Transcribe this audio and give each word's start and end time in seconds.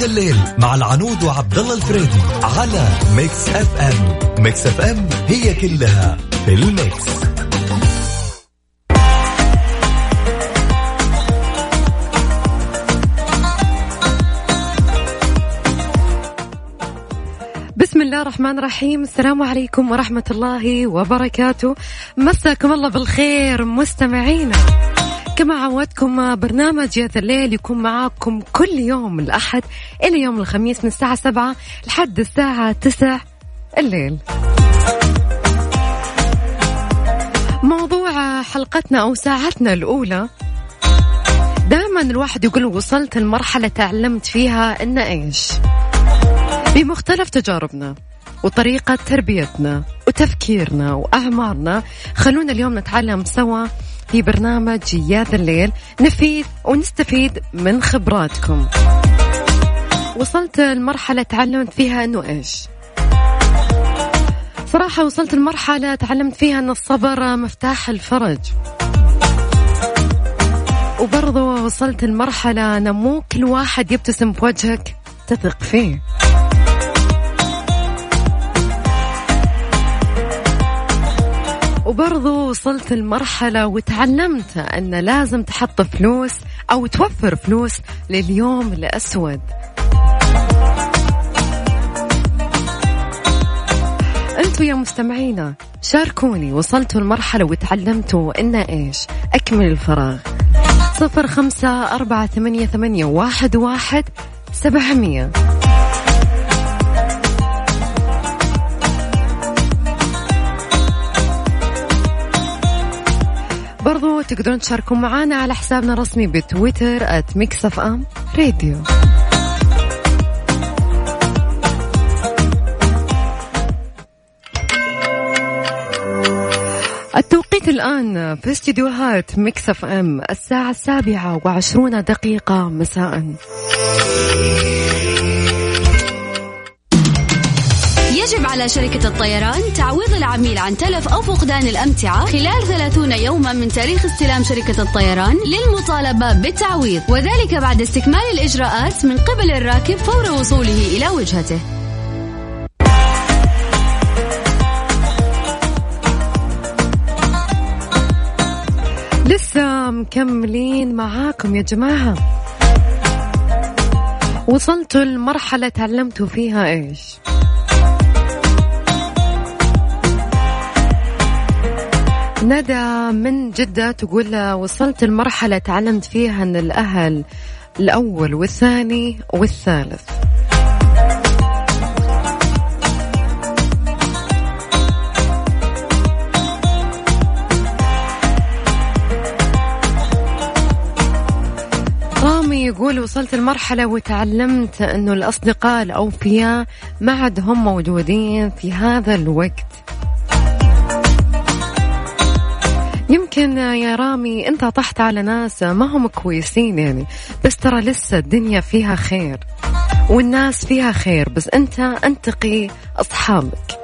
يا 0.00 0.02
ذا 0.02 0.06
الليل 0.06 0.36
مع 0.58 0.74
العنود 0.74 1.22
وعبد 1.22 1.58
الله 1.58 1.74
الفريدي 1.74 2.20
على 2.42 2.88
Mix 3.16 3.48
FM. 3.48 4.18
Mix 4.42 4.66
FM 4.66 5.08
هي 5.28 5.54
كلها 5.54 6.16
في 6.44 6.54
ال 6.54 6.64
mix. 6.64 7.04
بسم 17.76 18.02
الله 18.02 18.22
الرحمن 18.22 18.58
الرحيم. 18.58 19.02
السلام 19.02 19.42
عليكم 19.42 19.90
ورحمة 19.90 20.24
الله 20.30 20.86
وبركاته. 20.86 21.74
مساكم 22.16 22.72
الله 22.72 22.88
بالخير 22.88 23.64
مستمعينا. 23.64 24.56
كما 25.40 25.54
عودتكم 25.54 26.36
برنامج 26.36 26.96
يا 26.96 27.08
الليل 27.16 27.52
يكون 27.54 27.78
معاكم 27.78 28.40
كل 28.52 28.68
يوم 28.68 29.20
الأحد 29.20 29.62
إلى 30.04 30.20
يوم 30.20 30.40
الخميس 30.40 30.84
من 30.84 30.90
الساعة 30.90 31.14
سبعة 31.14 31.56
لحد 31.86 32.20
الساعة 32.20 32.72
تسع 32.72 33.18
الليل. 33.78 34.18
موضوع 37.62 38.42
حلقتنا 38.42 39.00
أو 39.00 39.14
ساعتنا 39.14 39.72
الأولى. 39.72 40.28
دائما 41.68 42.00
الواحد 42.00 42.44
يقول 42.44 42.64
وصلت 42.64 43.16
المرحلة 43.16 43.68
تعلمت 43.68 44.26
فيها 44.26 44.82
إن 44.82 44.98
إيش؟ 44.98 45.52
بمختلف 46.74 47.28
تجاربنا 47.30 47.94
وطريقة 48.42 48.98
تربيتنا 49.06 49.82
وتفكيرنا 50.08 50.92
وأعمارنا. 50.94 51.82
خلونا 52.14 52.52
اليوم 52.52 52.78
نتعلم 52.78 53.24
سوا 53.24 53.66
في 54.12 54.22
برنامج 54.22 54.94
يا 54.94 55.24
ذا 55.24 55.36
الليل. 55.36 55.72
نفيد 56.00 56.46
ونستفيد 56.64 57.42
من 57.52 57.82
خبراتكم. 57.82 58.66
وصلت 60.16 60.58
المرحلة 60.60 61.22
تعلمت 61.22 61.72
فيها 61.72 62.04
أنه 62.04 62.24
إيش. 62.24 62.64
صراحة 64.66 65.04
وصلت 65.04 65.34
المرحلة 65.34 65.94
تعلمت 65.94 66.36
فيها 66.36 66.58
أن 66.58 66.70
الصبر 66.70 67.36
مفتاح 67.36 67.88
الفرج. 67.88 68.38
وبرضو 71.00 71.64
وصلت 71.64 72.04
المرحلة 72.04 72.76
أن 72.76 72.90
مو 72.94 73.22
كل 73.32 73.44
واحد 73.44 73.92
يبتسم 73.92 74.32
في 74.32 74.44
وجهك 74.44 74.96
تثق 75.26 75.62
فيه. 75.62 76.02
وبرضو 81.90 82.50
وصلت 82.50 82.92
المرحلة 82.92 83.66
وتعلمت 83.66 84.56
أن 84.56 84.94
لازم 84.94 85.42
تحط 85.42 85.82
فلوس 85.82 86.32
أو 86.70 86.86
توفر 86.86 87.36
فلوس 87.36 87.80
لليوم 88.10 88.72
الأسود. 88.72 89.40
أنتوا 94.38 94.64
يا 94.64 94.74
مستمعينا 94.74 95.54
شاركوني 95.82 96.52
وصلتوا 96.52 97.00
المرحلة 97.00 97.44
وتعلمتوا 97.44 98.40
إن 98.40 98.54
إيش؟ 98.54 99.06
أكمل 99.34 99.66
الفراغ. 99.66 100.16
صفر 100.94 101.26
خمسة 101.26 101.68
أربعة 101.68 102.26
ثمانية, 102.26 102.66
ثمانية 102.66 103.04
واحد, 103.04 103.56
واحد 103.56 104.04
سبعمية. 104.52 105.30
برضو 113.90 114.22
تقدرون 114.22 114.58
تشاركون 114.58 115.00
معنا 115.00 115.36
على 115.36 115.54
حسابنا 115.54 115.92
الرسمي 115.92 116.26
بتويتر 116.26 117.22
@Mix 117.36 117.80
FM 117.80 118.04
Radio 118.38 118.76
التوقيت 127.16 127.68
الآن 127.68 128.36
في 128.36 128.50
استديوهات 128.52 129.38
Mix 129.38 129.84
FM 129.84 130.20
الساعة 130.30 130.70
السابعة 130.70 131.40
وعشرون 131.44 132.04
دقيقة 132.04 132.68
مساءً. 132.68 133.34
على 138.60 138.68
شركة 138.68 139.08
الطيران 139.08 139.72
تعويض 139.76 140.14
العميل 140.14 140.58
عن 140.58 140.76
تلف 140.76 141.08
أو 141.08 141.22
فقدان 141.22 141.66
الأمتعة 141.66 142.26
خلال 142.26 142.66
30 142.66 143.12
يوما 143.12 143.52
من 143.52 143.68
تاريخ 143.68 144.04
استلام 144.04 144.44
شركة 144.44 144.82
الطيران 144.82 145.36
للمطالبة 145.46 146.32
بالتعويض 146.32 147.02
وذلك 147.08 147.54
بعد 147.54 147.80
استكمال 147.82 148.20
الإجراءات 148.32 149.04
من 149.04 149.18
قبل 149.18 149.50
الراكب 149.50 149.96
فور 149.96 150.32
وصوله 150.32 150.96
إلى 150.96 151.08
وجهته 151.08 151.60
لسه 159.26 159.90
مكملين 159.90 160.94
معاكم 160.94 161.56
يا 161.56 161.62
جماعة 161.62 162.14
وصلتوا 164.48 165.02
المرحلة 165.02 165.68
تعلمتوا 165.68 166.26
فيها 166.26 166.66
إيش؟ 166.66 167.20
ندى 172.42 173.12
من 173.12 173.50
جدة 173.50 173.92
تقول 173.92 174.52
وصلت 174.52 175.02
المرحلة 175.02 175.58
تعلمت 175.58 176.04
فيها 176.04 176.42
أن 176.42 176.56
الأهل 176.56 177.24
الأول 177.80 178.34
والثاني 178.34 179.20
والثالث. 179.32 180.10
رامي 192.22 192.64
يقول 192.66 193.00
وصلت 193.00 193.34
المرحلة 193.34 193.86
وتعلمت 193.86 194.82
أنه 194.82 195.12
الأصدقاء 195.12 195.82
الأوفياء 195.82 196.66
ما 197.00 197.12
عاد 197.12 197.40
هم 197.40 197.64
موجودين 197.64 198.50
في 198.50 198.72
هذا 198.72 199.14
الوقت. 199.14 199.66
يمكن 203.10 203.58
يا 203.58 203.96
رامي 203.96 204.48
انت 204.48 204.64
طحت 204.64 205.00
على 205.00 205.22
ناس 205.22 205.62
ما 205.62 205.86
هم 205.96 206.06
كويسين 206.06 206.78
يعني 206.78 207.06
بس 207.44 207.56
ترى 207.56 207.80
لسه 207.80 208.18
الدنيا 208.18 208.60
فيها 208.60 208.94
خير 208.94 209.38
والناس 210.10 210.66
فيها 210.66 210.92
خير 210.92 211.28
بس 211.28 211.48
انت 211.48 211.80
انتقي 211.80 212.68
أصحابك. 212.96 213.80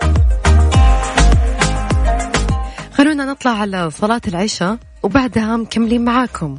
خلونا 2.92 3.25
نطلع 3.25 3.50
على 3.50 3.91
صلاة 3.91 4.20
العشاء 4.28 4.78
وبعدها 5.03 5.56
مكملين 5.56 6.04
معاكم. 6.04 6.59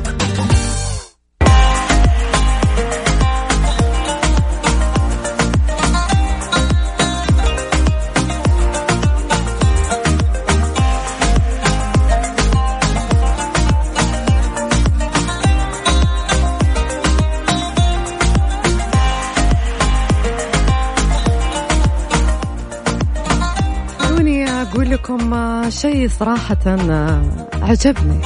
شيء 25.81 26.09
صراحة 26.09 26.57
عجبني. 27.61 28.19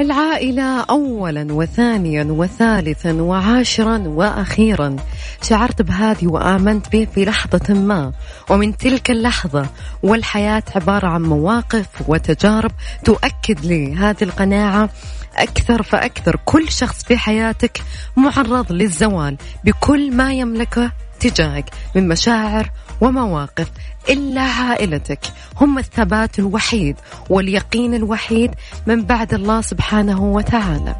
العائلة 0.00 0.80
أولا 0.80 1.52
وثانيا 1.52 2.24
وثالثا 2.24 3.12
وعاشرا 3.12 3.98
وأخيرا. 3.98 4.96
شعرت 5.42 5.82
بهذه 5.82 6.26
وآمنت 6.26 6.92
به 6.92 7.06
في 7.14 7.24
لحظة 7.24 7.74
ما. 7.74 8.12
ومن 8.50 8.76
تلك 8.76 9.10
اللحظة 9.10 9.66
والحياة 10.02 10.62
عبارة 10.74 11.06
عن 11.06 11.22
مواقف 11.22 11.86
وتجارب 12.08 12.72
تؤكد 13.04 13.64
لي 13.64 13.94
هذه 13.94 14.22
القناعة 14.22 14.90
أكثر 15.36 15.82
فأكثر. 15.82 16.36
كل 16.44 16.68
شخص 16.72 17.04
في 17.04 17.16
حياتك 17.16 17.82
معرض 18.16 18.72
للزوال 18.72 19.36
بكل 19.64 20.12
ما 20.12 20.32
يملكه 20.32 20.92
تجاهك 21.22 21.70
من 21.94 22.08
مشاعر 22.08 22.70
ومواقف 23.00 23.70
إلا 24.10 24.40
عائلتك. 24.40 25.20
هم 25.60 25.78
الثبات 25.78 26.38
الوحيد 26.38 26.96
واليقين 27.30 27.94
الوحيد 27.94 28.50
من 28.86 29.04
بعد 29.04 29.34
الله 29.34 29.60
سبحانه 29.60 30.22
وتعالى. 30.22 30.94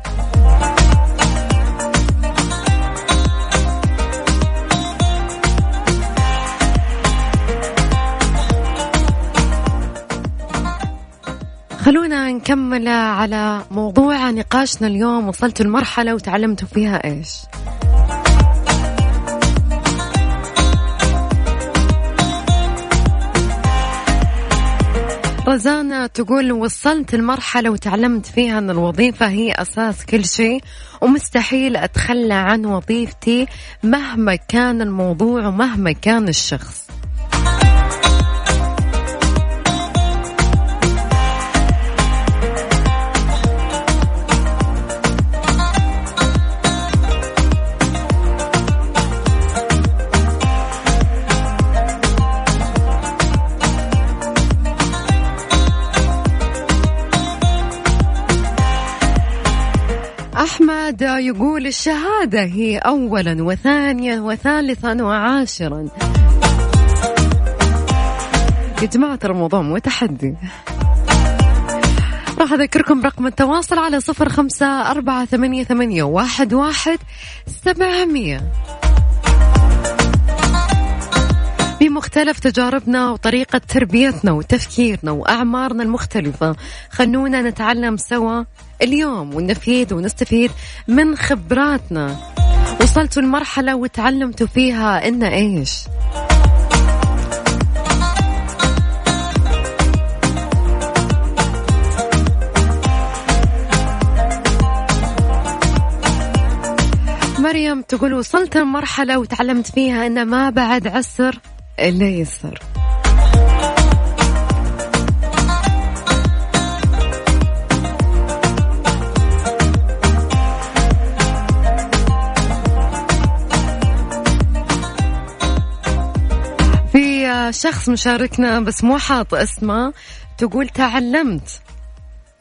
خلونا 11.79 12.33
نكمل 12.33 12.89
على 12.89 13.63
موضوع 13.71 14.31
نقاشنا 14.31 14.89
اليوم 14.89 15.29
وصلتوا 15.29 15.67
المرحلة 15.67 16.15
وتعلمتوا 16.15 16.69
فيها 16.69 17.05
إيش. 17.05 17.29
رزانة 25.53 26.07
تقول 26.07 26.53
وصلت 26.53 27.15
المرحلة 27.15 27.71
وتعلمت 27.71 28.27
فيها 28.27 28.59
أن 28.59 28.71
الوظيفة 28.71 29.27
هي 29.27 29.53
أساس 29.53 30.05
كل 30.07 30.25
شيء 30.25 30.61
ومستحيل 31.01 31.77
أتخلى 31.77 32.35
عن 32.35 32.67
وظيفتي 32.67 33.47
مهما 33.83 34.35
كان 34.35 34.83
الموضوع 34.83 35.47
ومهما 35.47 35.93
كان 35.93 36.29
الشخص. 36.29 36.89
أحمد 61.03 61.25
يقول 61.25 61.67
الشهادة 61.67 62.43
هي 62.43 62.79
أولا 62.79 63.43
وثانيا 63.43 64.21
وثالثا 64.21 65.03
وعاشرا. 65.03 65.89
يا 68.83 68.87
جماعة 68.87 69.17
ترى 69.17 69.33
الموضوع 69.33 69.63
مو 69.63 69.79
تحدي 69.79 70.35
راح 72.39 72.53
أذكركم 72.53 73.03
رقم 73.03 73.27
التواصل 73.27 73.79
على 73.79 74.01
صفر 74.01 74.29
خمسة 74.29 74.67
أربعة 74.67 75.25
ثمانية, 75.25 75.65
ثمانية 75.65 76.03
واحد, 76.03 76.55
واحد 76.55 76.99
سبعمية. 77.65 78.53
بمختلف 81.81 82.39
تجاربنا 82.39 83.11
وطريقة 83.11 83.59
تربيتنا 83.59 84.33
وتفكيرنا 84.33 85.11
وأعمارنا 85.11 85.83
المختلفة 85.83 86.57
خلونا 86.91 87.43
نتعلم 87.43 87.97
سوا. 87.97 88.45
اليوم 88.83 89.35
ونفيد 89.35 89.93
ونستفيد 89.93 90.51
من 90.89 91.17
خبراتنا. 91.17 92.17
وصلتوا 92.83 93.23
لمرحلة 93.23 93.77
وتعلمتوا 93.77 94.47
فيها 94.47 95.09
إن 95.09 95.23
إيش؟ 95.23 95.85
مريم 107.39 107.83
تقول 107.83 108.15
وصلت 108.15 108.57
لمرحلة 108.57 109.19
وتعلمت 109.19 109.67
فيها 109.67 110.07
أن 110.07 110.27
ما 110.27 110.51
بعد 110.51 110.87
عسر 110.87 111.39
إلا 111.81 112.09
يسر. 112.09 112.72
شخص 127.53 127.89
مشاركنا 127.89 128.61
بس 128.61 128.85
مو 128.85 128.99
حاط 128.99 129.35
اسمه 129.35 129.93
تقول 130.39 130.69
تعلمت 130.69 131.63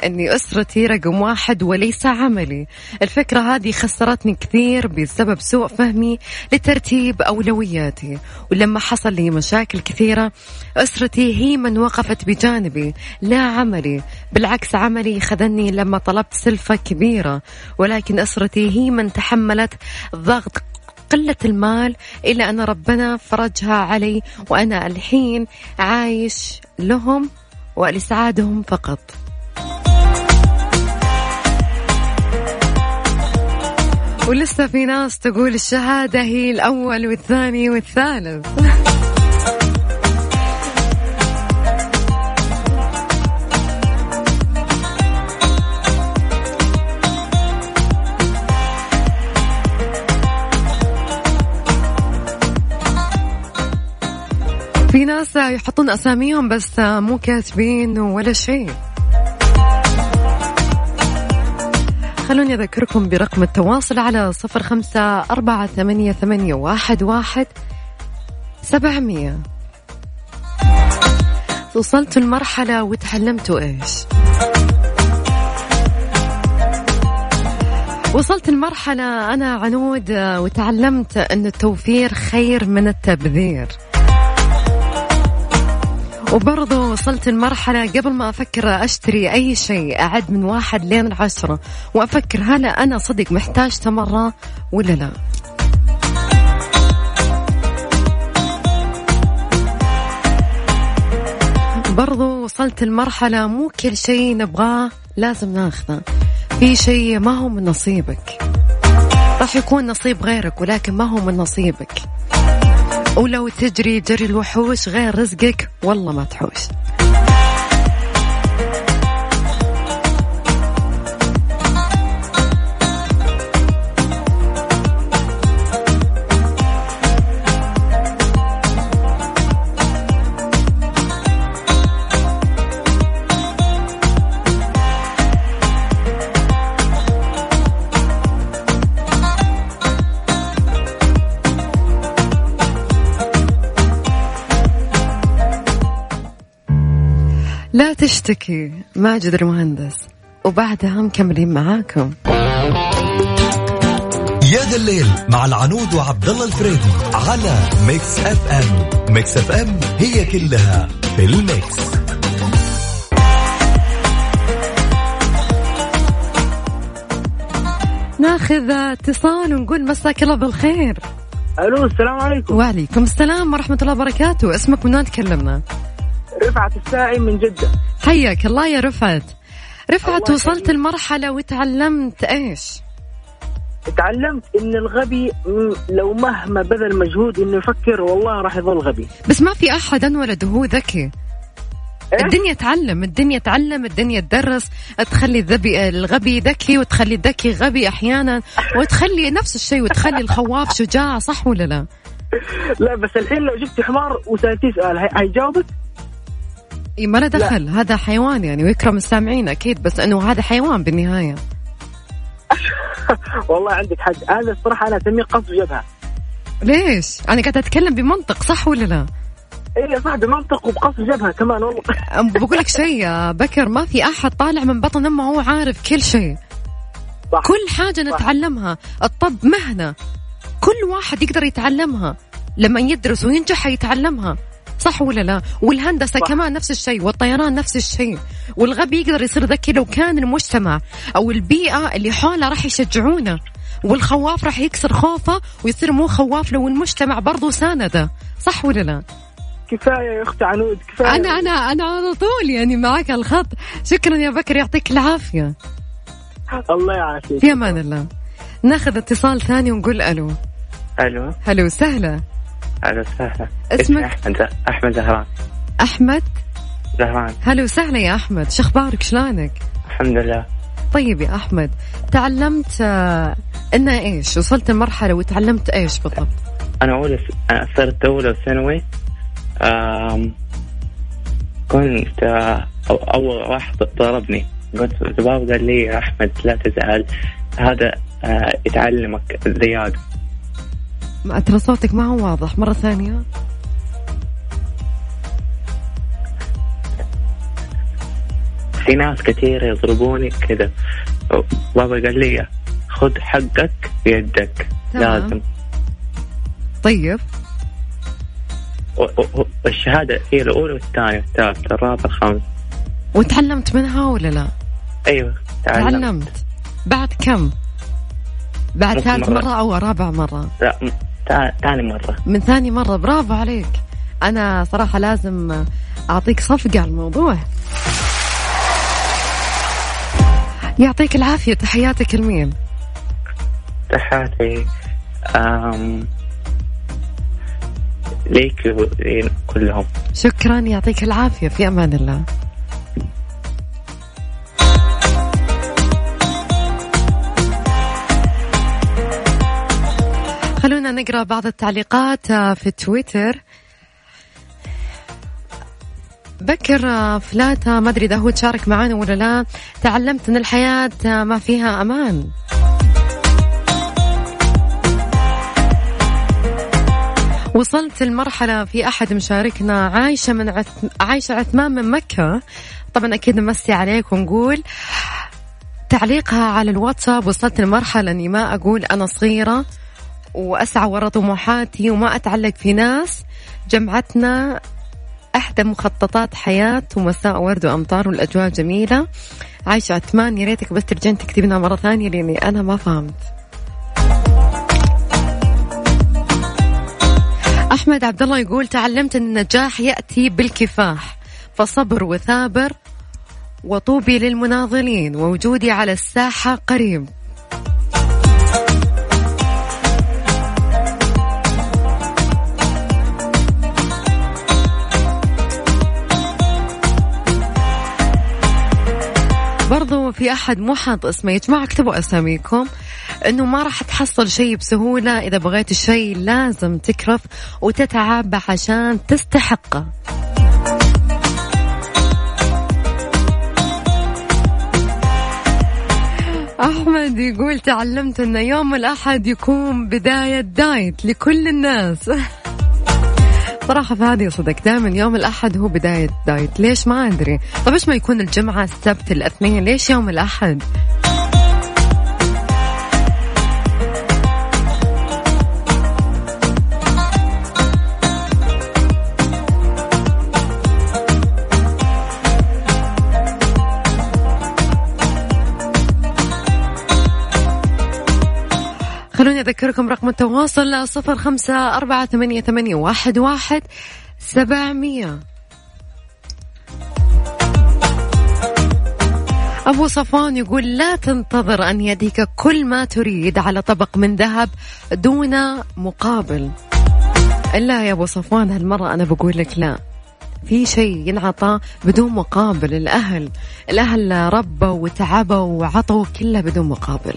أني 0.03 0.35
أسرتي 0.35 0.85
رقم 0.85 1.21
واحد 1.21 1.63
وليس 1.63 2.05
عملي. 2.05 2.67
الفكرة 3.01 3.39
هذه 3.39 3.71
خسرتني 3.71 4.37
كثير 4.39 4.87
بسبب 4.87 5.39
سوء 5.39 5.67
فهمي 5.67 6.19
لترتيب 6.53 7.21
أولوياتي. 7.21 8.17
ولما 8.51 8.79
حصل 8.79 9.13
لي 9.13 9.29
مشاكل 9.29 9.79
كثيرة 9.79 10.31
أسرتي 10.77 11.37
هي 11.37 11.57
من 11.57 11.77
وقفت 11.77 12.25
بجانبي 12.25 12.93
لا 13.21 13.41
عملي. 13.41 14.01
بالعكس 14.33 14.75
عملي 14.75 15.19
خذني 15.19 15.71
لما 15.71 15.97
طلبت 15.97 16.33
سلفة 16.33 16.75
كبيرة. 16.75 17.41
ولكن 17.77 18.19
أسرتي 18.19 18.69
هي 18.69 18.89
من 18.89 19.13
تحملت 19.13 19.73
ضغط 20.15 20.70
قلة 21.11 21.35
المال 21.45 21.95
إلا 22.25 22.49
أن 22.49 22.61
ربنا 22.61 23.17
فرجها 23.17 23.73
علي 23.73 24.21
وأنا 24.49 24.87
الحين 24.87 25.47
عايش 25.79 26.61
لهم 26.79 27.29
ولسعادهم 27.75 28.63
فقط. 28.63 28.99
ولسه 34.27 34.67
في 34.67 34.85
ناس 34.85 35.19
تقول 35.19 35.53
الشهادة 35.53 36.21
هي 36.21 36.51
الأول 36.51 37.07
والثاني 37.07 37.69
والثالث. 37.69 38.47
في 55.01 55.05
ناس 55.05 55.35
يحطون 55.35 55.89
أساميهم 55.89 56.49
بس 56.49 56.79
مو 56.79 57.17
كاتبين 57.17 57.99
ولا 57.99 58.33
شيء. 58.33 58.71
خلوني 62.27 62.53
أذكركم 62.53 63.09
برقم 63.09 63.43
التواصل 63.43 63.99
على 63.99 64.33
صفر 64.33 64.63
خمسة 64.63 65.19
أربعة 65.19 65.67
ثمانية, 65.67 66.11
ثمانية 66.11 66.53
واحد, 66.53 67.03
واحد 67.03 67.47
سبعمية. 68.63 69.39
وصلتوا 71.75 72.21
المرحلة 72.21 72.83
وتعلمتوا 72.83 73.59
إيش. 73.59 74.05
وصلت 78.13 78.49
المرحلة 78.49 79.33
أنا 79.33 79.53
عنود 79.53 80.11
وتعلمت 80.11 81.17
أن 81.17 81.45
التوفير 81.45 82.13
خير 82.13 82.65
من 82.65 82.87
التبذير. 82.87 83.67
وبرضه 86.33 86.91
وصلت 86.91 87.27
المرحلة 87.27 87.91
قبل 87.91 88.09
ما 88.09 88.29
أفكر 88.29 88.83
أشتري 88.83 89.31
أي 89.31 89.55
شيء 89.55 89.99
أعد 89.99 90.31
من 90.31 90.43
واحد 90.43 90.85
لين 90.85 91.13
عشرة 91.13 91.59
وأفكر 91.93 92.41
هل 92.41 92.65
أنا 92.65 92.97
صدق 92.97 93.31
محتاج 93.31 93.77
تمرة 93.77 94.33
ولا 94.71 94.93
لا. 94.93 95.11
برضو 101.97 102.43
وصلت 102.43 102.83
المرحلة 102.83 103.47
مو 103.47 103.71
كل 103.79 103.97
شيء 103.97 104.37
نبغاه 104.37 104.89
لازم 105.17 105.53
ناخذه. 105.53 106.01
في 106.59 106.75
شيء 106.75 107.19
ما 107.19 107.37
هو 107.37 107.49
من 107.49 107.65
نصيبك. 107.65 108.43
راح 109.41 109.55
يكون 109.55 109.87
نصيب 109.87 110.23
غيرك 110.23 110.61
ولكن 110.61 110.93
ما 110.93 111.03
هو 111.03 111.25
من 111.25 111.37
نصيبك. 111.37 111.91
ولو 113.17 113.47
تجري 113.47 113.99
جري 113.99 114.25
الوحوش 114.25 114.89
غير 114.89 115.19
رزقك 115.19 115.69
والله 115.83 116.11
ما 116.11 116.23
تحوش. 116.23 116.67
تشتكي 148.01 148.71
ماجد 148.95 149.33
المهندس 149.33 149.95
وبعدها 150.45 151.01
مكملين 151.01 151.53
معاكم. 151.53 152.11
يا 154.53 154.61
ذا 154.69 154.75
الليل 154.75 155.05
مع 155.29 155.45
العنود 155.45 155.93
وعبد 155.93 156.29
الله 156.29 156.45
الفريدي 156.45 156.91
على 157.13 157.55
Mix 157.87 158.19
FM. 158.19 158.89
Mix 159.13 159.37
FM 159.37 159.79
هي 159.97 160.25
كلها 160.25 160.87
في 161.15 161.25
ال 161.25 161.39
mix. 161.39 161.91
ناخذ 168.19 168.71
اتصال 168.71 169.55
ونقول 169.55 169.85
مساك 169.85 170.23
الله 170.23 170.35
بالخير. 170.35 170.99
ألو 171.59 171.85
السلام 171.85 172.19
عليكم. 172.19 172.55
وعليكم 172.55 173.03
السلام 173.03 173.53
ورحمة 173.53 173.77
الله 173.81 173.93
وبركاته. 173.93 174.55
اسمك 174.55 174.85
من 174.85 174.95
وين 174.95 175.05
تكلمنا؟ 175.05 175.61
رفعت 176.51 176.77
الساعي 176.85 177.19
من 177.19 177.37
جدة. 177.37 177.67
حياك 178.05 178.45
الله 178.45 178.67
يا 178.67 178.79
رفعت. 178.79 179.23
رفعت 179.91 180.29
وصلت. 180.29 180.69
المرحلة 180.69 181.31
وتعلمت 181.31 182.23
إيش؟ 182.23 182.79
تعلمت 183.97 184.43
إن 184.59 184.75
الغبي 184.75 185.31
لو 185.89 186.13
مهما 186.13 186.61
بذل 186.61 186.97
مجهود 186.97 187.39
إنه 187.39 187.57
يفكر 187.57 188.01
والله 188.01 188.41
راح 188.41 188.55
يظل 188.57 188.77
غبي. 188.77 189.07
بس 189.29 189.41
ما 189.41 189.53
في 189.53 189.71
أحد 189.71 190.05
أنولد 190.05 190.43
وهو 190.43 190.65
ذكي. 190.65 191.11
إيه؟ 192.13 192.25
الدنيا 192.25 192.53
تعلم 192.53 193.03
الدنيا 193.03 193.39
تعلم 193.39 193.85
الدنيا 193.85 194.19
تدرس. 194.19 194.69
تخلي 194.97 195.39
الذبي 195.39 195.89
الغبي 195.89 196.39
ذكي 196.39 196.77
وتخلي 196.77 197.15
الذكي 197.15 197.51
غبي 197.51 197.87
أحيانا. 197.87 198.41
وتخلي 198.77 199.31
نفس 199.31 199.55
الشيء 199.55 199.81
وتخلي 199.81 200.21
الخواف 200.21 200.73
شجاع 200.77 201.19
صح 201.19 201.47
ولا 201.47 201.63
لا؟ 201.63 201.85
لا 202.79 202.95
بس 202.95 203.09
الحين 203.17 203.37
لو 203.37 203.55
جبت 203.55 203.81
حمار 203.81 204.17
وسألتيه 204.27 204.71
سؤال 204.71 204.97
هي- 204.97 205.09
هيجاوبك؟ 205.15 205.65
ما 207.07 207.17
له 207.17 207.27
دخل. 207.27 207.69
هذا 207.69 207.97
حيوان 207.97 208.43
يعني 208.43 208.63
ويكرم 208.63 208.97
السامعين 208.97 209.49
أكيد 209.49 209.81
بس 209.83 209.99
إنه 209.99 210.31
هذا 210.31 210.41
حيوان 210.41 210.83
بالنهاية. 210.83 211.35
والله 213.49 213.73
عندك 213.73 213.99
حق. 213.99 214.31
هذا 214.31 214.51
الصراحة 214.51 214.87
أنا 214.87 214.97
اسميه 214.97 215.23
قصف 215.23 215.51
جبهة. 215.51 215.83
ليش؟ 216.61 217.17
أنا 217.29 217.41
قاعدة 217.41 217.59
أتكلم 217.59 217.95
بمنطق 217.95 218.43
صح 218.43 218.67
ولا 218.67 218.85
لا؟ 218.85 219.05
اي 219.77 220.01
صح 220.01 220.15
بمنطق 220.15 220.67
وبقصف 220.67 221.01
جبهة 221.01 221.31
كمان 221.31 221.63
والله. 221.63 221.81
بقول 222.39 222.57
لك 222.57 222.67
شيء 222.67 223.01
يا 223.01 223.31
بكر 223.41 223.69
ما 223.69 223.85
في 223.85 224.03
أحد 224.03 224.31
طالع 224.35 224.63
من 224.63 224.81
بطن 224.81 225.05
أمه 225.05 225.23
هو 225.23 225.39
عارف 225.39 225.89
كل 225.89 226.01
شيء. 226.01 226.35
صح. 227.31 227.41
كل 227.45 227.75
حاجة 227.75 228.01
نتعلمها. 228.01 228.77
الطب 229.03 229.45
مهنة. 229.45 229.95
كل 230.61 230.89
واحد 230.89 231.23
يقدر 231.23 231.43
يتعلمها. 231.43 232.15
لما 232.57 232.79
يدرس 232.79 233.25
وينجح 233.25 233.55
حيتعلمها 233.55 234.37
صح 234.81 235.01
ولا 235.01 235.21
لا؟ 235.21 235.41
والهندسة 235.61 236.19
صح. 236.19 236.27
كمان 236.27 236.53
نفس 236.53 236.71
الشيء 236.71 237.03
والطيران 237.03 237.55
نفس 237.55 237.75
الشيء. 237.75 238.17
والغبي 238.57 239.01
يقدر 239.01 239.21
يصير 239.21 239.45
ذكي 239.45 239.71
لو 239.71 239.85
كان 239.85 240.17
المجتمع 240.17 240.79
أو 241.15 241.31
البيئة 241.31 241.95
اللي 241.95 242.11
حوله 242.11 242.49
راح 242.49 242.65
يشجعونه. 242.65 243.39
والخواف 243.83 244.43
راح 244.43 244.59
يكسر 244.59 244.93
خوفه 244.93 245.41
ويصير 245.63 245.91
مو 245.91 246.07
خواف 246.07 246.51
لو 246.51 246.67
المجتمع 246.67 247.19
برضو 247.19 247.51
سانده 247.51 248.09
صح 248.39 248.65
ولا 248.65 248.81
لا؟ 248.81 249.03
كفاية 249.71 250.17
يا 250.17 250.23
اخت 250.23 250.43
عنود 250.43 250.77
كفاية. 250.93 251.15
أنا 251.15 251.29
أنا 251.29 251.51
أنا 251.51 251.83
على 251.83 252.13
طول 252.13 252.49
يعني 252.49 252.75
معك 252.75 253.09
على 253.09 253.19
الخط. 253.19 253.47
شكرا 253.85 254.17
يا 254.17 254.29
بكر 254.29 254.55
يعطيك 254.55 254.91
العافية. 254.91 255.53
الله 256.69 256.93
يعافيك. 256.93 257.39
في 257.39 257.51
أمان 257.51 257.77
الله. 257.77 258.05
ناخذ 258.63 258.97
اتصال 258.97 259.41
ثاني 259.41 259.71
ونقول 259.71 260.01
ألو. 260.01 260.31
ألو. 260.99 261.33
هلو 261.43 261.65
وسهلا 261.65 262.19
أهلا 262.83 262.99
وسهلا. 263.01 263.47
اسمك؟ 263.71 264.03
احمد 264.03 264.41
أحمد 264.69 264.91
زهران. 264.93 265.25
أحمد؟ 265.81 266.23
زهران. 266.99 267.33
هلا 267.41 267.63
وسهلا 267.63 267.97
يا 267.99 268.15
أحمد. 268.15 268.51
شو 268.51 268.63
أخبارك؟ 268.63 269.03
شلونك؟ 269.03 269.51
الحمد 269.87 270.17
لله. 270.17 270.45
طيب 270.93 271.21
يا 271.21 271.35
أحمد 271.35 271.69
تعلمت 272.11 272.81
آه، 272.81 273.35
ان 273.73 273.89
إيش؟ 273.89 274.37
وصلت 274.37 274.69
المرحله 274.69 275.13
وتعلمت 275.13 275.69
إيش 275.69 275.99
بالضبط؟ 275.99 276.27
أنا 276.81 276.93
اولى 276.93 277.19
أنا 277.51 277.67
صرت 277.77 278.05
اولى 278.05 278.35
ثانوي 278.45 278.81
آم، 279.61 280.33
كنت 281.69 282.23
آه، 282.23 282.67
أول 282.89 283.35
واحد 283.49 283.75
ضربني 283.99 284.45
قلت 284.79 285.01
الباب 285.01 285.51
قال 285.51 285.63
لي 285.65 285.81
يا 285.81 285.97
أحمد 285.97 286.31
لا 286.43 286.55
تزعل 286.55 287.05
هذا 287.59 287.91
آه، 288.23 288.53
يتعلمك 288.65 289.39
زيادة. 289.47 289.99
ترى 291.45 291.59
صوتك 291.59 291.93
ما 291.93 292.05
هو 292.05 292.25
واضح. 292.25 292.59
مرة 292.59 292.73
ثانية. 292.73 293.21
في 298.85 298.95
ناس 298.95 299.21
كثير 299.21 299.63
يضربوني 299.63 300.29
كذا. 300.29 300.71
بابا 301.75 301.95
قال 302.07 302.19
لي 302.19 302.47
خذ 302.89 303.19
حقك 303.19 303.91
بيدك. 304.05 304.67
تمام. 304.93 305.03
لازم. 305.03 305.41
طيب. 306.83 307.19
والشهاده 309.65 310.19
هي 310.31 310.41
الأولى 310.41 310.73
والثانية 310.73 311.17
والثالثة 311.17 311.75
الرابعه 311.75 312.05
الخامسه 312.05 312.45
وتعلمت 313.13 313.75
منها 313.75 314.05
ولا 314.05 314.27
لا؟ 314.27 314.47
أيوه 315.07 315.33
تعلمت. 315.65 315.91
تعلمت. 315.91 316.45
بعد 316.85 317.13
كم؟ 317.19 317.51
بعد 318.75 318.99
ثالث 318.99 319.29
مرة. 319.29 319.41
مرة 319.41 319.59
أو 319.59 319.75
رابع 319.75 320.11
مرة؟ 320.11 320.49
لا 320.61 320.77
ثاني 321.61 321.83
مرة. 321.83 322.15
من 322.25 322.39
ثاني 322.39 322.71
مرة 322.71 322.95
برافو 322.95 323.33
عليك. 323.33 323.67
أنا 324.23 324.63
صراحة 324.63 324.99
لازم 324.99 325.65
أعطيك 326.09 326.39
صفقة 326.39 326.79
على 326.79 326.89
الموضوع. 326.89 327.37
يعطيك 330.79 331.15
العافية 331.15 331.53
تحياتك 331.53 332.15
المين 332.15 332.49
تحياتي. 333.89 334.65
أم... 335.35 336.07
ليك 338.25 338.65
ولين 338.65 339.29
كلهم. 339.47 339.85
شكرا 340.13 340.59
يعطيك 340.59 341.03
العافية 341.03 341.47
في 341.47 341.67
أمان 341.67 341.93
الله. 341.93 342.23
خلونا 350.61 350.91
نقرأ 350.91 351.23
بعض 351.23 351.45
التعليقات 351.45 352.31
آه، 352.31 352.53
في 352.53 352.71
تويتر. 352.71 353.43
بكر 356.41 356.89
آه، 356.89 357.17
فلاتة 357.17 357.79
ما 357.79 357.89
أدري 357.89 358.05
إذا 358.05 358.15
هو 358.15 358.29
تشارك 358.29 358.67
معنا 358.67 358.95
ولا 358.95 359.13
لا. 359.13 359.45
تعلمت 359.83 360.29
إن 360.29 360.37
الحياة 360.37 360.91
آه، 361.05 361.23
ما 361.23 361.39
فيها 361.39 361.81
أمان. 361.81 362.27
وصلت 367.55 368.01
المرحلة 368.01 368.65
في 368.65 368.87
أحد 368.87 369.13
مشاركنا 369.13 369.87
عايشة 369.87 370.33
من 370.33 370.49
عث... 370.49 370.85
عايشة 371.01 371.35
عثمان 371.35 371.71
من 371.71 371.91
مكة. 371.91 372.41
طبعا 372.93 373.13
أكيد 373.13 373.35
نمسي 373.35 373.73
عليك 373.73 374.11
ونقول 374.11 374.63
تعليقها 375.89 376.43
على 376.43 376.71
الواتساب. 376.71 377.27
وصلت 377.27 377.61
لمرحلة 377.61 378.11
أني 378.11 378.27
ما 378.27 378.53
أقول 378.55 378.85
أنا 378.85 379.05
صغيرة. 379.05 379.65
وأسعى 380.33 380.89
ورا 380.89 381.09
طموحاتي 381.09 381.89
وما 381.89 382.15
أتعلق 382.15 382.55
في 382.55 382.73
ناس. 382.73 383.23
جمعتنا 383.69 384.59
إحدى 385.35 385.63
مخططات 385.63 386.35
حياة 386.35 386.83
ومساء 386.95 387.41
ورد 387.41 387.65
وأمطار 387.65 388.07
والأجواء 388.07 388.49
جميلة. 388.49 389.07
عايشة 389.67 389.93
عثمان 389.95 390.37
يا 390.37 390.45
ريتك 390.45 390.73
بس 390.73 390.85
ترجعين 390.85 391.17
تكتبينها 391.17 391.59
مرة 391.59 391.75
ثانية 391.75 392.09
لأني 392.09 392.37
أنا 392.37 392.61
ما 392.61 392.77
فهمت. 392.77 393.13
أحمد 397.71 398.03
عبد 398.03 398.21
الله 398.21 398.39
يقول 398.39 398.67
تعلمت 398.67 399.15
أن 399.15 399.21
النجاح 399.21 399.79
يأتي 399.79 400.29
بالكفاح. 400.29 401.17
فصبر 401.55 402.03
وثابر 402.03 402.73
وطوبي 403.63 404.19
للمناضلين 404.19 405.15
ووجودي 405.15 405.71
على 405.71 405.91
الساحة 405.91 406.55
قريب. 406.67 407.09
في 420.21 420.31
أحد 420.31 420.59
مو 420.59 420.75
حاط 420.75 421.05
اسمه 421.05 421.31
يا 421.31 421.37
جماعة 421.37 421.63
اكتبوا 421.63 421.99
أساميكم 421.99 422.67
إنه 423.25 423.45
ما 423.45 423.63
راح 423.63 423.83
تحصل 423.83 424.29
شيء 424.29 424.55
بسهولة. 424.55 425.19
إذا 425.19 425.37
بغيت 425.37 425.71
الشيء 425.71 426.17
لازم 426.17 426.77
تكرف 426.77 427.21
وتتعب 427.61 428.35
عشان 428.49 428.99
تستحقه. 429.07 429.87
أحمد 436.59 437.19
يقول 437.19 437.59
تعلمت 437.59 438.19
إن 438.19 438.35
يوم 438.35 438.75
الأحد 438.75 439.27
يكون 439.27 439.89
بداية 439.89 440.41
دايت 440.41 441.05
لكل 441.05 441.47
الناس. 441.47 442.09
صراحة 443.71 443.95
فهذه 443.95 444.29
صدق 444.29 444.55
دائما 444.65 444.89
يوم 444.89 445.15
الأحد 445.15 445.57
هو 445.57 445.67
بداية 445.67 446.09
دايت. 446.27 446.59
ليش؟ 446.59 446.87
ما 446.87 447.07
أدري. 447.07 447.39
طب 447.65 447.73
إيش 447.73 447.87
ما 447.87 447.95
يكون 447.95 448.21
الجمعة 448.21 448.63
السبت 448.63 449.11
الأثنين؟ 449.11 449.63
ليش 449.63 449.89
يوم 449.89 450.09
الأحد؟ 450.09 450.63
أذكركم 469.41 469.89
رقم 469.89 470.09
التواصل 470.09 470.87
صفر 470.87 471.15
خمسة 471.15 471.53
أربعة 471.53 472.05
ثمانية, 472.05 472.41
ثمانية 472.41 472.75
واحد, 472.75 473.17
واحد 473.17 473.61
سبعمية. 474.19 475.19
أبو 479.65 479.87
صفوان 479.87 480.37
يقول 480.37 480.77
لا 480.77 480.95
تنتظر 480.95 481.69
أن 481.69 481.81
يديك 481.81 482.21
كل 482.35 482.65
ما 482.65 482.85
تريد 482.85 483.37
على 483.37 483.61
طبق 483.61 483.97
من 483.97 484.15
ذهب 484.15 484.49
دون 484.91 485.35
مقابل. 485.77 486.49
إلا 487.55 487.85
يا 487.85 487.91
أبو 487.91 488.05
صفوان 488.05 488.51
هالمرة 488.51 488.93
أنا 488.93 489.03
بقول 489.03 489.37
لك 489.37 489.59
لا. 489.59 489.77
في 490.45 490.65
شيء 490.65 491.07
ينعطى 491.07 491.59
بدون 491.83 492.11
مقابل. 492.11 492.73
الأهل 492.73 493.29
الأهل 493.69 494.33
ربوا 494.33 494.83
وتعبوا 494.83 495.61
وعطوا 495.61 496.05
كله 496.19 496.41
بدون 496.41 496.65
مقابل. 496.65 497.13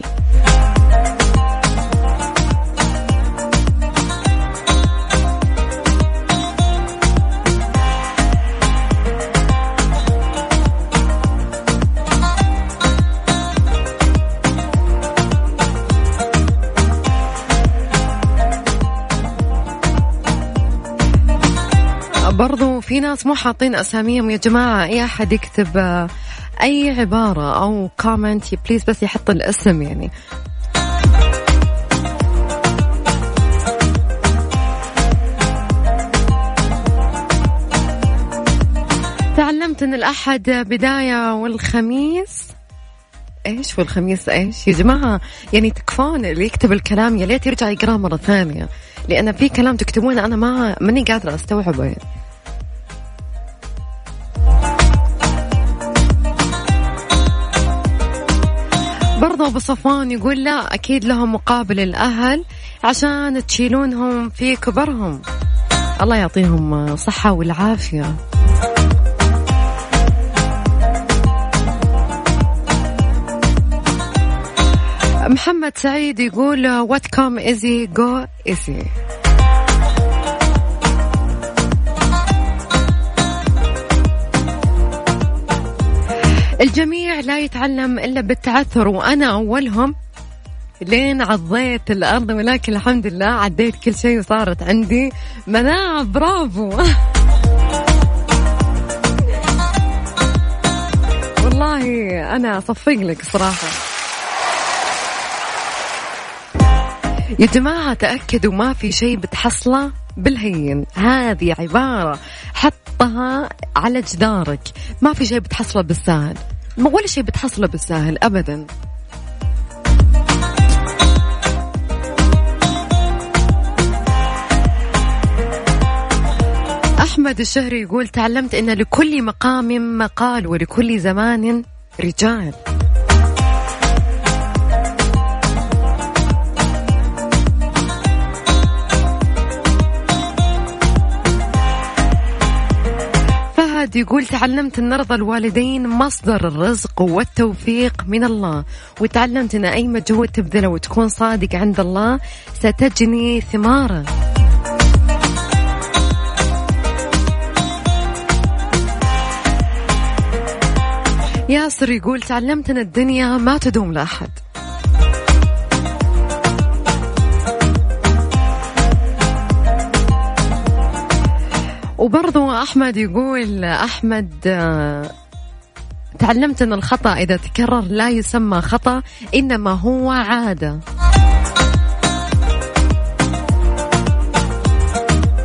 في 22.84 23.00
ناس 23.00 23.26
مو 23.26 23.34
حاطين 23.34 23.74
أساميهم. 23.74 24.30
يا 24.30 24.36
جماعة 24.36 24.84
أي 24.84 25.04
أحد 25.04 25.32
يكتب 25.32 25.76
آه، 25.76 26.08
أي 26.62 27.00
عبارة 27.00 27.62
أو 27.62 27.90
comment 28.00 28.44
please 28.68 28.84
بس 28.84 29.02
يحط 29.02 29.30
الاسم 29.30 29.82
يعني. 29.82 30.10
تعلمت 39.36 39.82
إن 39.82 39.94
الأحد 39.94 40.50
بداية 40.50 41.34
والخميس. 41.34 42.48
إيش 43.46 43.78
والخميس؟ 43.78 44.28
إيش؟ 44.28 44.68
يا 44.68 44.72
جماعة 44.72 45.20
يعني 45.52 45.70
تكفون 45.70 46.24
اللي 46.24 46.44
يكتب 46.44 46.72
الكلام 46.72 47.16
يا 47.16 47.26
ليت 47.26 47.46
يرجع 47.46 47.70
يقراه 47.70 47.96
مرة 47.96 48.16
ثانية. 48.16 48.68
لأن 49.08 49.32
في 49.32 49.48
كلام 49.48 49.76
تكتبونه 49.76 50.24
أنا 50.24 50.36
ما 50.36 50.76
ماني 50.80 51.02
قادرة 51.02 51.34
أستوعبه 51.34 51.84
يعني. 51.84 52.23
برضو 59.28 59.46
أبو 59.46 59.58
صفوان 59.58 60.10
يقول 60.10 60.44
لا 60.44 60.74
أكيد 60.74 61.04
لهم 61.04 61.32
مقابل 61.32 61.80
الأهل 61.80 62.44
عشان 62.84 63.46
تشيلونهم 63.46 64.28
في 64.28 64.56
كبرهم. 64.56 65.22
الله 66.02 66.16
يعطيهم 66.16 66.96
صحه 66.96 67.32
والعافية. 67.32 68.16
محمد 75.28 75.72
سعيد 75.76 76.20
يقول 76.20 76.68
what 76.68 77.06
come 77.06 77.38
easy 77.38 77.86
go 77.86 78.24
easy 78.46 78.82
الجميع 86.64 87.20
لا 87.20 87.38
يتعلم 87.38 87.98
إلا 87.98 88.20
بالتعثر 88.20 88.88
وأنا 88.88 89.26
أولهم. 89.26 89.94
لين 90.82 91.22
عضيت 91.22 91.90
الأرض 91.90 92.30
ولكن 92.30 92.72
الحمد 92.74 93.06
لله 93.06 93.26
عديت 93.26 93.76
كل 93.76 93.94
شيء 93.94 94.18
وصارت 94.18 94.62
عندي. 94.62 95.12
مناعة 95.46 96.02
برافو. 96.02 96.68
والله 101.44 101.84
أنا 102.36 102.58
أصفق 102.58 102.92
لك 102.92 103.22
صراحة. 103.24 103.68
يا 107.38 107.46
جماعة 107.46 107.94
تأكدوا 107.94 108.52
ما 108.52 108.72
في 108.72 108.92
شيء 108.92 109.16
بتحصله 109.16 109.92
بالهين. 110.16 110.86
هذه 110.94 111.56
عبارة 111.58 112.18
حطها 112.54 113.48
على 113.76 114.00
جدارك. 114.00 114.60
ما 115.02 115.12
في 115.12 115.26
شيء 115.26 115.38
بتحصله 115.38 115.82
بالسهل. 115.82 116.36
ولا 116.78 117.06
شيء 117.06 117.22
بتحصله 117.22 117.66
بالسهل 117.66 118.18
أبدا. 118.22 118.66
أحمد 126.98 127.40
الشهري 127.40 127.80
يقول 127.80 128.08
تعلمت 128.08 128.54
أن 128.54 128.70
لكل 128.70 129.22
مقام 129.22 129.98
مقال 129.98 130.46
ولكل 130.46 131.00
زمان 131.00 131.62
رجال. 132.00 132.52
فهد 143.84 143.96
يقول 143.96 144.26
تعلمت 144.26 144.78
أن 144.78 144.92
رضا 144.92 145.14
الوالدين 145.14 145.88
مصدر 145.88 146.48
الرزق 146.48 147.00
والتوفيق 147.00 148.04
من 148.08 148.24
الله. 148.24 148.64
وتعلمت 149.00 149.54
أن 149.54 149.64
أي 149.64 149.88
مجهود 149.88 150.28
تبذله 150.28 150.68
وتكون 150.68 151.08
صادق 151.08 151.54
عند 151.54 151.80
الله 151.80 152.20
ستجني 152.54 153.40
ثماره. 153.40 154.04
ياسر 161.48 161.90
يقول 161.90 162.20
تعلمت 162.20 162.70
أن 162.70 162.78
الدنيا 162.78 163.36
ما 163.36 163.58
تدوم 163.58 163.92
لأحد. 163.92 164.43
أحمد 172.64 172.96
يقول 172.96 173.64
أحمد 173.64 174.34
آه، 174.46 175.10
تعلمت 176.18 176.62
أن 176.62 176.72
الخطأ 176.72 177.14
إذا 177.14 177.36
تكرر 177.36 177.80
لا 177.80 178.10
يسمى 178.10 178.60
خطأ 178.60 179.02
إنما 179.34 179.70
هو 179.70 180.10
عادة. 180.10 180.80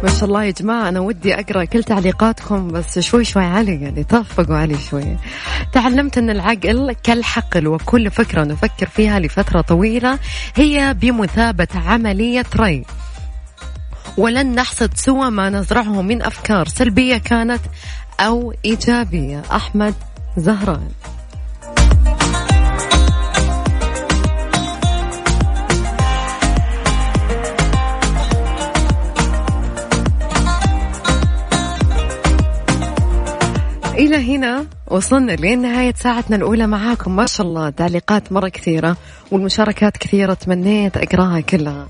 ما 0.03 0.09
شاء 0.09 0.25
الله 0.25 0.43
يا 0.43 0.51
جماعة 0.51 0.89
أنا 0.89 0.99
ودي 0.99 1.33
أقرأ 1.35 1.63
كل 1.63 1.83
تعليقاتكم 1.83 2.67
بس 2.67 2.99
شوي 2.99 3.25
شوي 3.25 3.43
علي 3.43 3.81
يعني 3.81 4.03
ترفقوا 4.03 4.55
علي 4.55 4.77
شوي. 4.77 5.17
تعلمت 5.73 6.17
أن 6.17 6.29
العقل 6.29 6.95
كالحقل 7.03 7.67
وكل 7.67 8.11
فكرة 8.11 8.43
نفكر 8.43 8.85
فيها 8.87 9.19
لفترة 9.19 9.61
طويلة 9.61 10.19
هي 10.55 10.95
بمثابة 11.01 11.67
عملية 11.75 12.45
ري. 12.55 12.85
ولن 14.17 14.55
نحصد 14.55 14.93
سوى 14.95 15.29
ما 15.29 15.49
نزرعه 15.49 16.01
من 16.01 16.21
أفكار 16.21 16.67
سلبية 16.67 17.17
كانت 17.17 17.61
أو 18.19 18.53
إيجابية. 18.65 19.41
أحمد 19.51 19.93
زهران. 20.37 20.89
إلى 33.93 34.35
هنا 34.35 34.65
وصلنا 34.87 35.31
لنهاية 35.31 35.93
ساعتنا 35.93 36.35
الأولى 36.35 36.67
معاكم. 36.67 37.15
ما 37.15 37.25
شاء 37.25 37.47
الله 37.47 37.69
تعليقات 37.69 38.31
مرة 38.31 38.49
كثيرة 38.49 38.97
والمشاركات 39.31 39.97
كثيرة 39.97 40.33
تمنيت 40.33 40.97
أقراها 40.97 41.39
كلها. 41.39 41.87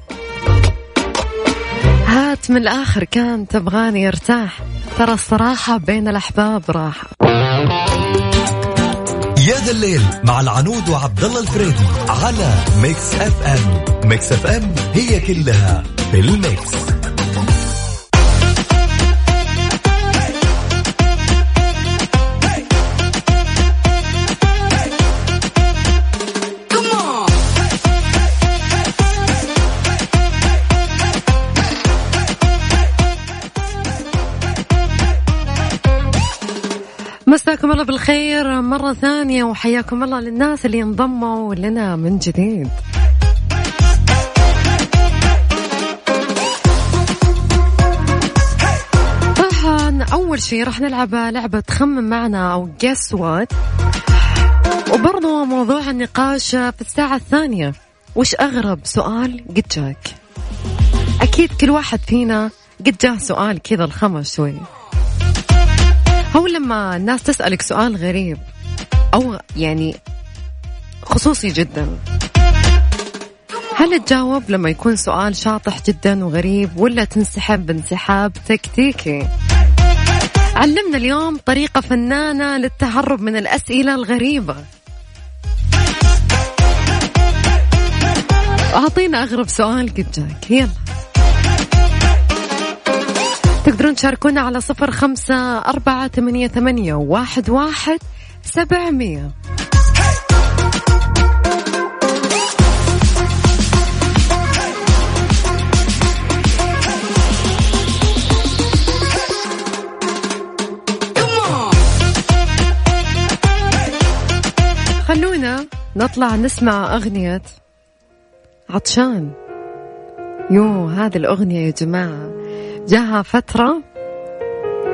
هات 2.09 2.51
من 2.51 2.57
الآخر 2.57 3.03
كان 3.03 3.47
تبغاني 3.47 4.07
أرتاح. 4.07 4.59
ترى 4.97 5.13
الصراحة 5.13 5.77
بين 5.77 6.07
الأحباب 6.07 6.63
راحة. 6.69 7.07
يا 9.37 9.59
ذا 9.65 9.71
الليل 9.71 10.01
مع 10.23 10.41
العنود 10.41 10.89
وعبد 10.89 11.23
الله 11.23 11.39
الفريدي 11.39 11.85
على 12.09 12.53
Mix 12.81 13.15
FM. 13.15 14.09
Mix 14.09 14.31
FM 14.31 14.75
هي 14.93 15.19
كلها 15.19 15.83
في 16.11 16.19
ال 16.19 16.35
mix. 16.35 16.98
مساكم 37.69 37.81
الله 37.81 37.93
بالخير 37.93 38.61
مرة 38.61 38.93
ثانية 38.93 39.43
وحياكم 39.43 40.03
الله 40.03 40.19
للناس 40.19 40.65
اللي 40.65 40.81
انضموا 40.81 41.55
لنا 41.55 41.95
من 41.95 42.17
جديد. 42.19 42.69
طبعا 49.35 50.03
أول 50.13 50.41
شيء 50.41 50.63
راح 50.63 50.81
نلعب 50.81 51.15
لعبة 51.15 51.63
خمم 51.69 52.03
معنا 52.09 52.53
أو 52.53 52.69
guess 52.83 53.13
وات 53.13 53.53
وبرضه 54.93 55.45
موضوع 55.45 55.89
النقاش 55.89 56.49
في 56.55 56.81
الساعة 56.81 57.15
الثانية. 57.15 57.73
وش 58.15 58.35
أغرب 58.35 58.79
سؤال 58.83 59.43
قد 59.49 59.65
جاك؟ 59.75 60.15
أكيد 61.21 61.51
كل 61.61 61.69
واحد 61.69 61.99
فينا 61.99 62.49
قد 62.85 62.97
جاه 63.01 63.17
سؤال 63.17 63.61
كذا 63.61 63.83
الخمس 63.83 64.35
شوي. 64.35 64.55
هو 66.35 66.47
لما 66.47 66.95
الناس 66.95 67.23
تسألك 67.23 67.61
سؤال 67.61 67.95
غريب 67.95 68.37
أو 69.13 69.39
يعني 69.55 69.95
خصوصي 71.03 71.47
جدا 71.47 71.87
هل 73.75 74.03
تجاوب 74.05 74.43
لما 74.49 74.69
يكون 74.69 74.95
سؤال 74.95 75.35
شاطح 75.35 75.81
جدا 75.87 76.25
وغريب 76.25 76.77
ولا 76.77 77.03
تنسحب 77.03 77.65
بانسحاب 77.65 78.33
تكتيكي؟ 78.47 79.27
علمنا 80.55 80.97
اليوم 80.97 81.37
طريقة 81.45 81.81
فنانة 81.81 82.57
للتهرب 82.57 83.21
من 83.21 83.35
الأسئلة 83.35 83.95
الغريبة. 83.95 84.55
أعطينا 88.73 89.23
أغرب 89.23 89.47
سؤال 89.47 89.89
قد 89.89 90.11
جاك 90.11 90.51
يلا. 90.51 90.88
تقدرون 93.69 93.95
تشاركونا 93.95 94.41
على 94.41 94.61
صفر 94.61 94.91
خمسة 94.91 95.57
أربعة 95.57 96.07
ثمانية, 96.07 96.47
ثمانية 96.47 96.93
واحد, 96.93 97.49
واحد 97.49 97.99
سبعمية. 98.43 99.31
خلونا 115.07 115.65
نطلع 115.95 116.35
نسمع 116.35 116.95
أغنية 116.95 117.41
عطشان. 118.69 119.31
يو 120.51 120.87
هذه 120.87 121.17
الأغنية 121.17 121.65
يا 121.65 121.71
جماعة. 121.71 122.48
جاها 122.89 123.21
فترة 123.21 123.83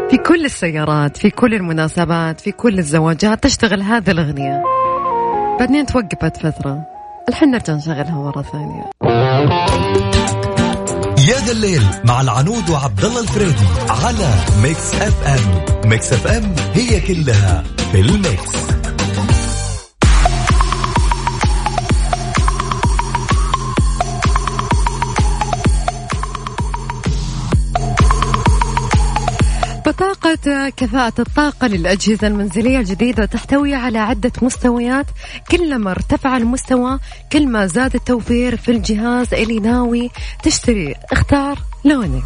في 0.10 0.18
كل 0.18 0.46
السيارات 0.46 1.18
في 1.18 1.30
كل 1.30 1.54
المناسبات 1.54 2.42
في 2.42 2.52
كل 2.52 2.80
الزواجات 2.80 3.44
تشتغل 3.44 3.82
هذه 3.82 4.12
الأغنية. 4.12 4.64
بعدين 5.60 5.86
توقفت 5.86 6.38
فترة. 6.38 6.86
الحين 7.30 7.52
نرجع 7.52 7.74
نشغلها 7.74 8.16
مرة 8.16 8.42
ثانية. 8.42 8.84
يا 11.30 11.40
ذا 11.46 11.52
الليل 11.52 11.82
مع 12.06 12.22
العنود 12.22 12.70
وعبد 12.70 13.06
الله 13.06 13.22
الفريدي 13.22 13.68
على 13.90 14.30
Mix 14.64 14.96
FM. 14.96 15.90
Mix 15.90 16.14
FM 16.14 16.56
هي 16.74 17.00
كلها 17.00 17.64
في 17.92 18.00
الميكس. 18.00 18.85
بطاقة 30.36 30.70
كفاءة 30.70 31.14
الطاقة 31.20 31.68
للأجهزة 31.68 32.28
المنزلية 32.28 32.80
الجديدة 32.80 33.26
تحتوي 33.26 33.74
على 33.74 34.00
عدة 34.00 34.32
مستويات. 34.42 35.06
كلما 35.52 35.92
ارتفع 35.92 36.38
المستوى 36.38 37.00
كل 37.32 37.48
ما 37.48 37.66
زاد 37.66 37.96
التوفير 37.96 38.56
في 38.56 38.72
الجهاز 38.72 39.34
اللي 39.34 39.60
ناوي 39.60 40.10
تشتري. 40.44 40.96
اختار 41.12 41.60
لونك. 41.86 42.24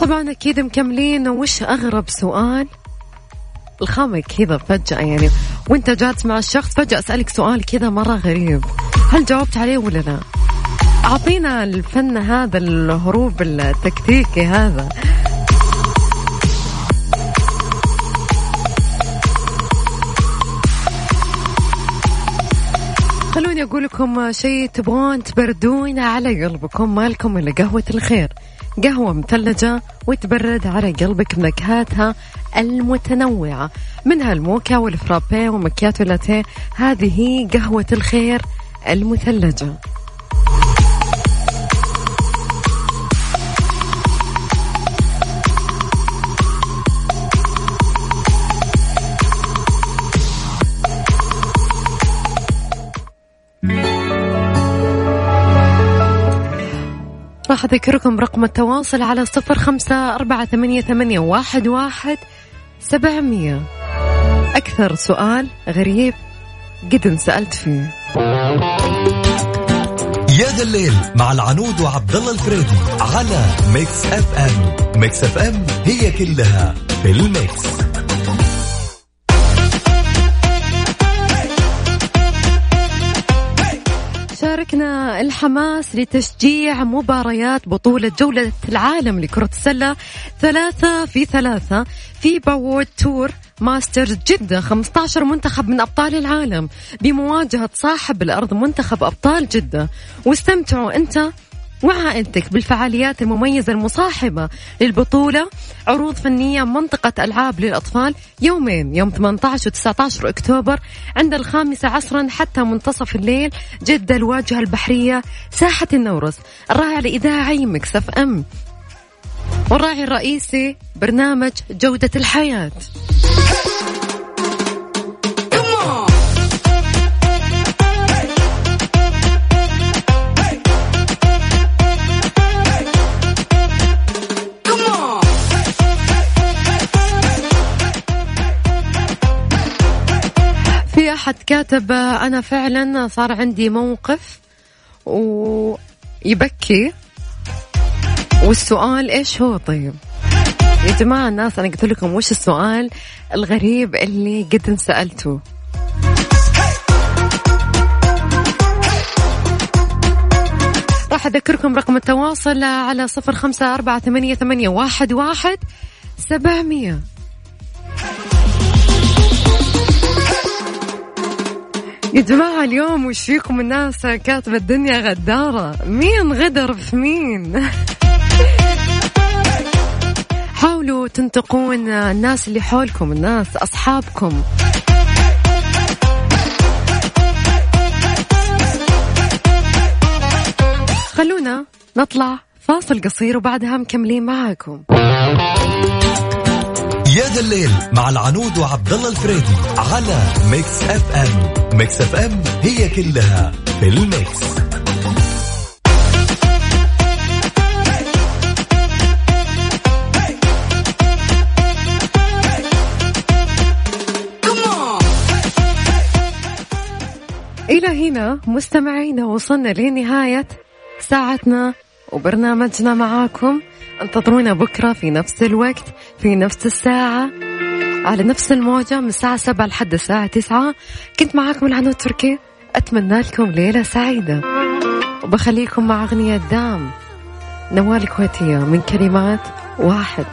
طبعا 0.00 0.30
أكيد 0.30 0.60
مكملين. 0.60 1.28
وش 1.28 1.62
أغرب 1.62 2.04
سؤال؟ 2.08 2.68
الخامة 3.82 4.20
كذا 4.20 4.58
فجأة 4.58 4.98
يعني. 4.98 5.30
وانت 5.68 5.90
جالس 5.90 6.26
مع 6.26 6.38
الشخص 6.38 6.74
فجأة 6.74 6.98
أسألك 6.98 7.28
سؤال 7.28 7.64
كذا 7.64 7.90
مرة 7.90 8.16
غريب. 8.16 8.64
هل 9.12 9.24
جاوبت 9.24 9.56
عليه 9.56 9.78
ولا 9.78 9.98
لا؟ 9.98 10.18
أعطينا 11.04 11.64
الفن 11.64 12.16
هذا 12.16 12.58
الهروب 12.58 13.42
التكتيكي 13.42 14.44
هذا. 14.44 14.88
خلوني 23.32 23.62
أقول 23.62 23.84
لكم 23.84 24.32
شيء 24.32 24.66
تبغون 24.66 25.22
تبردون 25.22 25.98
على 25.98 26.44
قلبكم 26.44 26.94
مالكم 26.94 27.38
إلا 27.38 27.52
قهوة 27.52 27.82
الخير. 27.90 28.32
قهوة 28.84 29.12
مثلجة 29.12 29.82
وتبرد 30.06 30.66
على 30.66 30.92
قلبك 30.92 31.34
بنكهاتها 31.34 32.14
المتنوعة. 32.56 33.70
منها 34.04 34.32
الموكا 34.32 34.76
والفرابي 34.76 35.48
ومكياتو 35.48 36.04
لاتيه. 36.04 36.42
هذه 36.76 37.48
قهوة 37.54 37.86
الخير 37.92 38.42
المثلجة. 38.88 39.72
راح 57.58 57.64
أذكركم 57.64 58.20
رقم 58.20 58.44
التواصل 58.44 59.02
على 59.02 59.26
صفر 59.26 59.58
خمسة 59.58 60.14
أربعة 60.14 60.44
ثمانية, 60.44 60.80
ثمانية 60.80 61.18
واحد, 61.18 61.68
واحد 61.68 62.18
سبعمية. 62.80 63.62
أكثر 64.54 64.94
سؤال 64.94 65.46
غريب 65.68 66.14
قد 66.92 67.06
انسألت 67.06 67.54
فيه. 67.54 67.94
يا 70.38 70.48
ذا 70.56 70.62
الليل 70.62 70.92
مع 71.14 71.32
العنود 71.32 71.80
وعبد 71.80 72.16
الله 72.16 72.32
الفريدي 72.32 72.78
على 73.00 73.44
Mix 73.74 74.06
FM. 74.06 75.00
Mix 75.00 75.24
FM 75.24 75.66
هي 75.84 76.10
كلها 76.10 76.74
في 77.02 77.10
ال 77.10 77.20
mix. 77.20 77.62
شاركنا 84.58 85.20
الحماس 85.20 85.96
لتشجيع 85.96 86.84
مباريات 86.84 87.68
بطولة 87.68 88.12
جولة 88.20 88.52
العالم 88.68 89.20
لكرة 89.20 89.48
السلة. 89.52 89.96
ثلاثة 90.40 91.06
في 91.06 91.24
ثلاثة 91.24 91.84
FIBA 92.20 92.38
World 92.38 92.86
Tour 92.86 93.30
Masters 93.60 94.16
جدة 94.26 94.60
15 94.60 95.24
منتخب 95.24 95.68
من 95.68 95.80
أبطال 95.80 96.14
العالم 96.14 96.68
بمواجهة 97.00 97.70
صاحب 97.74 98.22
الأرض 98.22 98.54
منتخب 98.54 99.04
أبطال 99.04 99.48
جدة. 99.48 99.88
واستمتعوا 100.24 100.96
أنت 100.96 101.30
وعائلتك 101.82 102.52
بالفعاليات 102.52 103.22
المميزة 103.22 103.72
المصاحبة 103.72 104.48
للبطولة 104.80 105.50
عروض 105.86 106.14
فنية 106.14 106.64
منطقة 106.64 107.24
ألعاب 107.24 107.60
للأطفال 107.60 108.14
يومين 108.40 108.96
يوم 108.96 109.10
18 109.10 109.68
و 109.68 109.70
19 109.70 110.28
أكتوبر 110.28 110.80
عند 111.16 111.34
الخامسة 111.34 111.88
عصرا 111.88 112.28
حتى 112.30 112.62
منتصف 112.62 113.16
الليل 113.16 113.50
جدة 113.82 114.16
الواجهة 114.16 114.58
البحرية 114.58 115.22
ساحة 115.50 115.88
النورس 115.92 116.38
الراعي 116.70 116.98
الإذاعي 116.98 117.66
مكسف 117.66 118.10
أم. 118.10 118.44
والراعي 119.70 120.04
الرئيسي 120.04 120.76
برنامج 120.96 121.52
جودة 121.70 122.10
الحياة. 122.16 122.70
في 141.18 141.24
أحد 141.24 141.34
كاتب 141.46 141.92
أنا 141.92 142.40
فعلا 142.40 143.08
صار 143.08 143.32
عندي 143.32 143.68
موقف 143.68 144.38
ويبكي. 145.06 146.92
والسؤال 148.44 149.10
إيش 149.10 149.42
هو 149.42 149.56
طيب؟ 149.56 149.94
يا 150.86 150.92
جماعة 151.00 151.28
الناس 151.28 151.58
أنا 151.58 151.68
قلت 151.68 151.84
لكم 151.84 152.14
وش 152.14 152.30
السؤال 152.30 152.90
الغريب 153.34 153.94
اللي 153.94 154.42
قد 154.42 154.68
انسألته 154.68 155.40
راح 161.12 161.26
أذكركم 161.26 161.76
رقم 161.76 161.96
التواصل 161.96 162.62
على 162.62 163.08
صفر 163.08 163.32
خمسة 163.32 163.74
أربعة 163.74 163.98
ثمانية, 163.98 164.34
ثمانية 164.34 164.68
واحد, 164.68 165.12
واحد 165.12 165.58
سبعمية. 166.18 167.00
يا 172.14 172.20
جماعة 172.20 172.64
اليوم 172.64 173.06
وش 173.06 173.20
فيكم 173.20 173.60
الناس 173.60 174.06
كاتبة 174.06 174.56
الدنيا 174.56 175.00
غدارة. 175.00 175.76
مين 175.86 176.32
غدر 176.32 176.74
في 176.74 176.96
مين؟ 176.96 177.68
حاولوا 180.54 181.08
تنتقون 181.08 181.88
الناس 181.88 182.48
اللي 182.48 182.60
حولكم 182.60 183.12
الناس 183.12 183.56
أصحابكم. 183.56 184.42
خلونا 191.12 191.64
نطلع 191.96 192.38
فاصل 192.60 193.00
قصير 193.00 193.36
وبعدها 193.36 193.76
مكملين 193.76 194.22
معاكم. 194.22 194.82
يا 197.18 197.28
ذا 197.28 197.40
الليل 197.40 197.70
مع 197.92 198.08
العنود 198.08 198.58
وعبد 198.58 198.92
الله 198.92 199.08
الفريدي 199.08 199.56
على 199.78 200.18
Mix 200.50 200.82
FM. 200.82 201.78
Mix 201.78 202.00
FM 202.00 202.42
هي 202.62 202.88
كلها 202.88 203.52
في 203.80 203.88
ال 203.88 203.98
mix. 203.98 204.40
إلى 217.70 218.08
هنا 218.08 218.40
مستمعينا 218.46 219.24
وصلنا 219.24 219.68
لنهاية 219.68 220.48
ساعتنا 221.00 221.74
وبرنامجنا 222.12 222.94
معاكم. 222.94 223.60
انتظرونا 224.02 224.52
بكرة 224.52 224.92
في 224.92 225.10
نفس 225.10 225.42
الوقت 225.42 225.84
في 226.18 226.36
نفس 226.36 226.66
الساعة 226.66 227.30
على 228.04 228.22
نفس 228.22 228.52
الموجة 228.52 229.00
من 229.00 229.08
الساعة 229.08 229.36
سبعة 229.36 229.66
لحد 229.66 229.94
الساعة 229.94 230.26
تسعة. 230.26 230.74
كنت 231.20 231.36
معاكم 231.36 231.66
العنود 231.66 231.94
تركي 231.94 232.38
أتمنى 232.76 233.20
لكم 233.20 233.44
ليلة 233.44 233.82
سعيدة. 233.82 234.40
وبخليكم 235.24 235.86
مع 235.86 236.04
أغنية 236.04 236.36
دام 236.36 236.90
نوال 237.72 238.08
كويتية 238.08 238.58
من 238.58 238.80
كلمات 238.80 239.40
واحد. 239.78 240.26